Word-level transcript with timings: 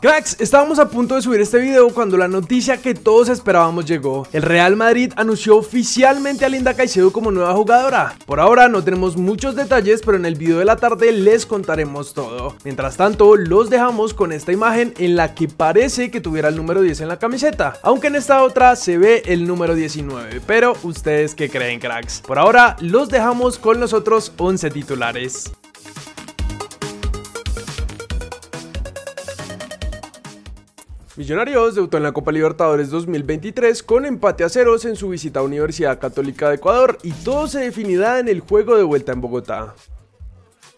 Cracks, 0.00 0.40
estábamos 0.40 0.78
a 0.78 0.88
punto 0.88 1.14
de 1.14 1.20
subir 1.20 1.42
este 1.42 1.58
video 1.58 1.90
cuando 1.90 2.16
la 2.16 2.26
noticia 2.26 2.78
que 2.78 2.94
todos 2.94 3.28
esperábamos 3.28 3.84
llegó. 3.84 4.26
El 4.32 4.40
Real 4.40 4.74
Madrid 4.74 5.12
anunció 5.14 5.58
oficialmente 5.58 6.46
a 6.46 6.48
Linda 6.48 6.72
Caicedo 6.72 7.12
como 7.12 7.30
nueva 7.30 7.52
jugadora. 7.52 8.16
Por 8.24 8.40
ahora 8.40 8.66
no 8.68 8.82
tenemos 8.82 9.18
muchos 9.18 9.56
detalles, 9.56 10.00
pero 10.02 10.16
en 10.16 10.24
el 10.24 10.36
video 10.36 10.58
de 10.58 10.64
la 10.64 10.76
tarde 10.76 11.12
les 11.12 11.44
contaremos 11.44 12.14
todo. 12.14 12.56
Mientras 12.64 12.96
tanto, 12.96 13.36
los 13.36 13.68
dejamos 13.68 14.14
con 14.14 14.32
esta 14.32 14.52
imagen 14.52 14.94
en 14.96 15.16
la 15.16 15.34
que 15.34 15.48
parece 15.48 16.10
que 16.10 16.22
tuviera 16.22 16.48
el 16.48 16.56
número 16.56 16.80
10 16.80 17.02
en 17.02 17.08
la 17.08 17.18
camiseta, 17.18 17.74
aunque 17.82 18.06
en 18.06 18.16
esta 18.16 18.42
otra 18.42 18.76
se 18.76 18.96
ve 18.96 19.22
el 19.26 19.46
número 19.46 19.74
19. 19.74 20.40
Pero, 20.46 20.78
¿ustedes 20.82 21.34
qué 21.34 21.50
creen, 21.50 21.78
cracks? 21.78 22.22
Por 22.26 22.38
ahora, 22.38 22.74
los 22.80 23.10
dejamos 23.10 23.58
con 23.58 23.80
los 23.80 23.92
otros 23.92 24.32
11 24.38 24.70
titulares. 24.70 25.52
Millonarios 31.20 31.74
debutó 31.74 31.98
en 31.98 32.02
la 32.02 32.12
Copa 32.12 32.32
Libertadores 32.32 32.88
2023 32.88 33.82
con 33.82 34.06
empate 34.06 34.42
a 34.42 34.48
ceros 34.48 34.86
en 34.86 34.96
su 34.96 35.10
visita 35.10 35.40
a 35.40 35.42
Universidad 35.42 36.00
Católica 36.00 36.48
de 36.48 36.54
Ecuador 36.54 36.96
y 37.02 37.12
todo 37.12 37.46
se 37.46 37.60
definirá 37.60 38.20
en 38.20 38.28
el 38.28 38.40
juego 38.40 38.74
de 38.74 38.84
vuelta 38.84 39.12
en 39.12 39.20
Bogotá. 39.20 39.74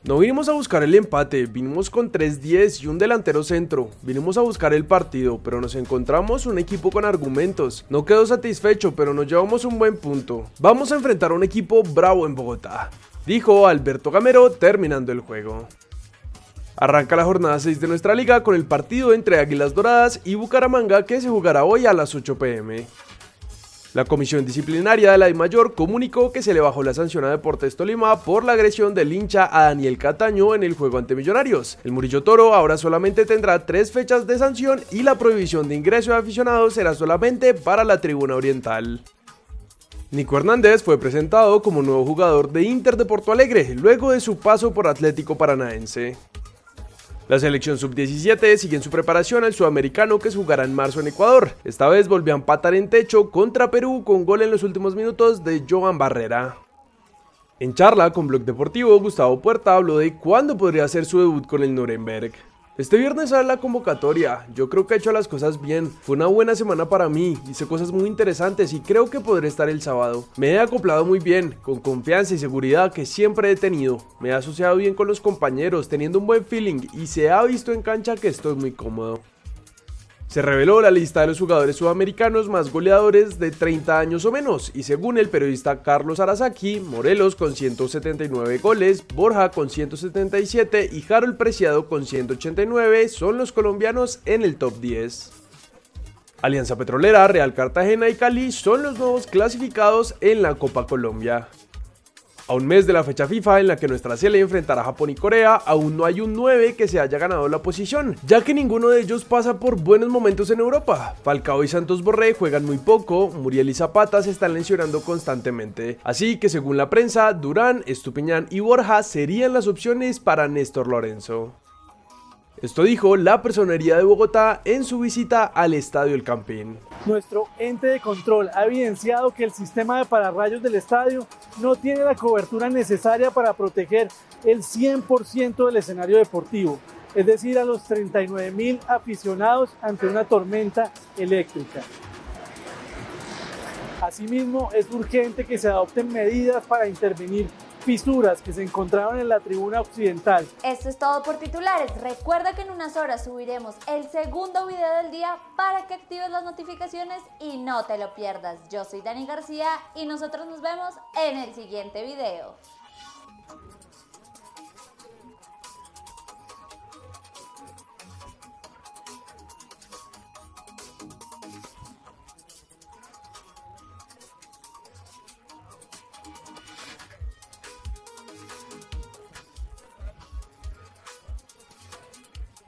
No 0.03 0.19
vinimos 0.19 0.49
a 0.49 0.53
buscar 0.53 0.83
el 0.83 0.97
empate, 0.97 1.47
vinimos 1.47 1.91
con 1.91 2.11
3-10 2.11 2.83
y 2.83 2.87
un 2.89 2.99
delantero 2.99 3.45
centro. 3.45 3.91
Vinimos 4.03 4.37
a 4.37 4.41
buscar 4.41 4.75
el 4.75 4.85
partido, 4.85 5.39
pero 5.45 5.61
nos 5.61 5.77
encontramos 5.77 6.45
un 6.47 6.59
equipo 6.59 6.91
con 6.91 7.05
argumentos. 7.05 7.85
No 7.89 8.05
quedó 8.05 8.27
satisfecho, 8.27 8.97
pero 8.97 9.15
nos 9.15 9.29
llevamos 9.29 9.65
un 9.65 9.79
buen 9.79 9.97
punto. 9.97 10.51
Vamos 10.59 10.91
a 10.91 10.97
enfrentar 10.97 11.31
a 11.31 11.35
un 11.35 11.45
equipo 11.45 11.85
bravo 11.85 12.27
en 12.27 12.35
Bogotá, 12.35 12.91
dijo 13.25 13.69
Alberto 13.69 14.11
Gamero 14.11 14.51
terminando 14.51 15.13
el 15.13 15.21
juego. 15.21 15.69
Arranca 16.83 17.15
la 17.15 17.25
jornada 17.25 17.61
6 17.61 17.81
de 17.81 17.87
nuestra 17.87 18.13
liga 18.13 18.43
con 18.43 18.57
el 18.57 18.65
partido 18.65 19.13
entre 19.13 19.39
Águilas 19.39 19.73
Doradas 19.73 20.19
y 20.25 20.35
Bucaramanga 20.35 21.05
que 21.05 21.21
se 21.21 21.29
jugará 21.29 21.63
hoy 21.63 21.87
a 21.87 21.93
las 21.93 22.13
8 22.13 22.37
pm. 22.37 22.85
La 23.95 24.05
comisión 24.05 24.45
disciplinaria 24.45 25.13
de 25.13 25.19
la 25.19 25.33
Mayor 25.33 25.75
comunicó 25.77 26.33
que 26.33 26.43
se 26.43 26.53
le 26.53 26.59
bajó 26.59 26.83
la 26.83 26.93
sanción 26.93 27.23
a 27.23 27.31
Deportes 27.31 27.77
Tolima 27.77 28.25
por 28.25 28.43
la 28.43 28.55
agresión 28.55 28.95
del 28.95 29.13
hincha 29.13 29.49
a 29.53 29.67
Daniel 29.67 29.97
Cataño 29.97 30.57
en 30.57 30.65
el 30.65 30.75
juego 30.75 30.99
ante 30.99 31.15
Millonarios. 31.15 31.79
El 31.85 31.93
Murillo 31.93 32.25
Toro 32.25 32.53
ahora 32.53 32.77
solamente 32.77 33.27
tendrá 33.27 33.65
tres 33.65 33.93
fechas 33.93 34.27
de 34.27 34.39
sanción 34.39 34.81
y 34.91 35.05
la 35.05 35.15
prohibición 35.15 35.69
de 35.69 35.77
ingreso 35.77 36.11
de 36.11 36.17
aficionados 36.17 36.75
será 36.75 36.97
solamente 36.97 37.55
para 37.55 37.85
la 37.85 38.01
tribuna 38.01 38.35
oriental. 38.35 39.05
Nico 40.11 40.37
Hernández 40.37 40.83
fue 40.83 40.99
presentado 40.99 41.63
como 41.63 41.81
nuevo 41.81 42.05
jugador 42.05 42.51
de 42.51 42.65
Inter 42.65 42.97
de 42.97 43.05
Porto 43.05 43.31
Alegre 43.31 43.77
luego 43.77 44.11
de 44.11 44.19
su 44.19 44.37
paso 44.37 44.75
por 44.75 44.89
Atlético 44.89 45.37
Paranaense. 45.37 46.17
La 47.33 47.39
selección 47.39 47.79
sub-17 47.79 48.59
sigue 48.59 48.77
en 48.77 48.83
su 48.83 48.91
preparación 48.91 49.43
al 49.43 49.55
sudamericano 49.55 50.19
que 50.19 50.31
se 50.31 50.37
jugará 50.37 50.65
en 50.65 50.75
marzo 50.75 51.01
en 51.01 51.07
Ecuador. 51.07 51.53
Esta 51.65 51.89
vez 51.89 52.07
volvió 52.07 52.35
a 52.35 52.37
empatar 52.37 52.75
en 52.75 52.91
techo 52.91 53.31
contra 53.31 53.71
Perú 53.71 54.03
con 54.05 54.27
gol 54.27 54.43
en 54.43 54.51
los 54.51 54.63
últimos 54.63 54.95
minutos 54.95 55.43
de 55.43 55.65
Joan 55.67 55.97
Barrera. 55.97 56.59
En 57.59 57.73
charla 57.73 58.13
con 58.13 58.27
Blog 58.27 58.43
Deportivo, 58.43 59.01
Gustavo 59.01 59.41
Puerta 59.41 59.77
habló 59.77 59.97
de 59.97 60.15
cuándo 60.15 60.59
podría 60.59 60.85
hacer 60.85 61.07
su 61.07 61.21
debut 61.21 61.47
con 61.47 61.63
el 61.63 61.75
Nuremberg. 61.75 62.35
Este 62.83 62.97
viernes 62.97 63.31
sale 63.31 63.47
la 63.47 63.59
convocatoria, 63.59 64.45
yo 64.57 64.69
creo 64.69 64.89
que 64.89 64.95
ha 64.95 64.97
hecho 64.97 65.13
las 65.13 65.29
cosas 65.29 65.63
bien, 65.63 65.89
fue 66.03 66.17
una 66.17 66.27
buena 66.27 66.57
semana 66.57 66.89
para 66.89 67.09
mí, 67.09 67.39
hice 67.49 67.65
cosas 67.65 67.93
muy 67.93 68.09
interesantes 68.09 68.73
y 68.73 68.81
creo 68.81 69.09
que 69.09 69.21
podré 69.21 69.47
estar 69.47 69.69
el 69.69 69.81
sábado. 69.81 70.25
Me 70.37 70.55
he 70.55 70.59
acoplado 70.59 71.05
muy 71.05 71.21
bien, 71.21 71.55
con 71.63 71.79
confianza 71.79 72.35
y 72.35 72.39
seguridad 72.39 72.93
que 72.93 73.07
siempre 73.07 73.53
he 73.53 73.55
tenido, 73.55 73.99
me 74.19 74.31
he 74.31 74.33
asociado 74.33 74.75
bien 74.75 74.95
con 74.95 75.07
los 75.07 75.21
compañeros, 75.21 75.89
teniendo 75.89 76.19
un 76.19 76.27
buen 76.27 76.45
feeling 76.45 76.81
y 76.93 77.07
se 77.07 77.31
ha 77.31 77.45
visto 77.45 77.71
en 77.71 77.83
cancha 77.83 78.17
que 78.17 78.27
estoy 78.27 78.57
muy 78.57 78.73
cómodo. 78.73 79.21
Se 80.33 80.41
reveló 80.41 80.81
la 80.81 80.91
lista 80.91 81.21
de 81.21 81.27
los 81.27 81.39
jugadores 81.39 81.77
sudamericanos 81.77 82.49
más 82.49 82.73
goleadores 82.73 83.39
de 83.39 83.51
30 83.51 83.99
años 83.99 84.25
o 84.25 84.33
menos, 84.33 84.71
y 84.73 84.85
según 84.85 85.19
el 85.19 85.29
periodista 85.29 85.83
Carlos 85.83 86.21
Arasaki, 86.21 86.81
Morelos 86.81 87.37
con 87.37 87.55
179 87.55 88.57
goles, 88.57 89.05
Borja 89.15 89.51
con 89.51 89.69
177 89.69 90.89
y 90.91 91.05
Harold 91.13 91.37
Preciado 91.37 91.87
con 91.87 92.07
189 92.07 93.11
son 93.11 93.37
los 93.37 93.53
colombianos 93.53 94.21
en 94.25 94.41
el 94.41 94.57
top 94.57 94.81
10. 94.81 95.33
Alianza 96.41 96.77
Petrolera, 96.77 97.29
Real 97.29 97.53
Cartagena 97.53 98.09
y 98.09 98.15
Cali 98.15 98.53
son 98.53 98.85
los 98.85 98.99
nuevos 98.99 99.27
clasificados 99.27 100.15
en 100.23 100.41
la 100.41 100.55
Copa 100.55 100.87
Colombia. 100.87 101.49
A 102.53 102.55
un 102.55 102.67
mes 102.67 102.87
de 102.87 102.93
la 102.93 103.03
fecha 103.03 103.27
FIFA 103.27 103.61
en 103.61 103.67
la 103.67 103.77
que 103.77 103.89
nuestra 103.89 104.15
serie 104.15 104.43
enfrentará 104.43 104.83
a 104.83 104.85
Japón 104.85 105.09
y 105.09 105.15
Corea, 105.15 105.55
aún 105.55 105.97
no 105.97 106.05
hay 106.05 106.21
un 106.21 106.35
9 106.35 106.75
que 106.75 106.87
se 106.87 107.01
haya 107.01 107.17
ganado 107.17 107.49
la 107.49 107.63
posición, 107.63 108.15
ya 108.27 108.45
que 108.45 108.53
ninguno 108.53 108.89
de 108.89 109.01
ellos 109.01 109.25
pasa 109.25 109.59
por 109.59 109.81
buenos 109.81 110.11
momentos 110.11 110.51
en 110.51 110.61
Europa. 110.61 111.15
Falcao 111.25 111.65
y 111.65 111.69
Santos 111.69 112.03
Borré 112.03 112.35
juegan 112.35 112.67
muy 112.67 112.77
poco, 112.77 113.29
Muriel 113.29 113.71
y 113.71 113.75
Zapata 113.75 114.23
se 114.23 114.29
están 114.29 114.53
lesionando 114.53 115.01
constantemente, 115.01 115.97
así 116.05 116.37
que 116.37 116.51
según 116.51 116.77
la 116.77 116.91
prensa, 116.91 117.33
Durán, 117.33 117.85
Estupiñán 117.87 118.49
y 118.51 118.61
Borja 118.61 119.03
serían 119.03 119.55
las 119.55 119.67
opciones 119.67 120.21
para 120.21 120.47
Néstor 120.47 120.89
Lorenzo. 120.89 121.55
Esto 122.63 122.85
dijo 122.85 123.17
la 123.17 123.43
Personería 123.43 123.97
de 123.97 124.05
Bogotá 124.05 124.61
en 124.65 124.85
su 124.85 125.01
visita 125.01 125.47
al 125.47 125.75
Estadio 125.75 126.15
El 126.15 126.23
Campín. 126.23 126.79
Nuestro 127.07 127.49
ente 127.59 127.89
de 127.89 127.99
control 127.99 128.51
ha 128.55 128.67
evidenciado 128.67 129.33
que 129.33 129.43
el 129.43 129.51
sistema 129.51 129.99
de 129.99 130.05
pararrayos 130.05 130.63
del 130.63 130.77
estadio 130.77 131.27
no 131.61 131.75
tiene 131.75 132.05
la 132.05 132.15
cobertura 132.15 132.71
necesaria 132.71 133.33
para 133.33 133.53
proteger 133.53 134.07
el 134.45 134.63
100% 134.63 135.67
del 135.67 135.77
escenario 135.77 136.19
deportivo, 136.19 136.79
es 137.17 137.27
decir, 137.27 137.59
a 137.59 137.65
los 137.65 137.83
39 137.83 138.53
mil 138.53 138.79
aficionados 138.87 139.71
ante 139.83 140.07
una 140.07 140.23
tormenta 140.23 140.93
eléctrica. 141.19 141.83
Asimismo, 144.01 144.71
es 144.73 144.89
urgente 144.93 145.45
que 145.45 145.59
se 145.59 145.67
adopten 145.67 146.13
medidas 146.13 146.65
para 146.65 146.87
intervenir 146.87 147.49
fisuras 147.83 148.41
que 148.41 148.53
se 148.53 148.63
encontraron 148.63 149.19
en 149.19 149.29
la 149.29 149.41
tribuna 149.41 149.81
occidental. 149.81 150.47
Esto 150.63 150.89
es 150.89 150.99
todo 150.99 151.23
por 151.23 151.37
titulares. 151.39 151.93
Recuerda 152.01 152.55
que 152.55 152.63
en 152.63 152.71
unas 152.71 152.97
horas 152.97 153.25
subiremos 153.25 153.75
el 153.89 154.09
segundo 154.09 154.67
video 154.67 154.97
del 155.03 155.11
día 155.11 155.37
para 155.57 155.87
que 155.87 155.95
actives 155.95 156.31
las 156.31 156.45
notificaciones 156.45 157.23
y 157.41 157.59
no 157.59 157.85
te 157.85 157.99
lo 157.99 158.15
pierdas. 158.15 158.59
Yo 158.71 158.85
soy 158.85 159.03
Dani 159.03 159.27
García 159.27 159.69
y 159.95 160.07
nosotros 160.07 160.47
nos 160.47 160.61
vemos 160.61 160.95
en 161.27 161.39
el 161.39 161.55
siguiente 161.55 162.03
video. 162.05 162.57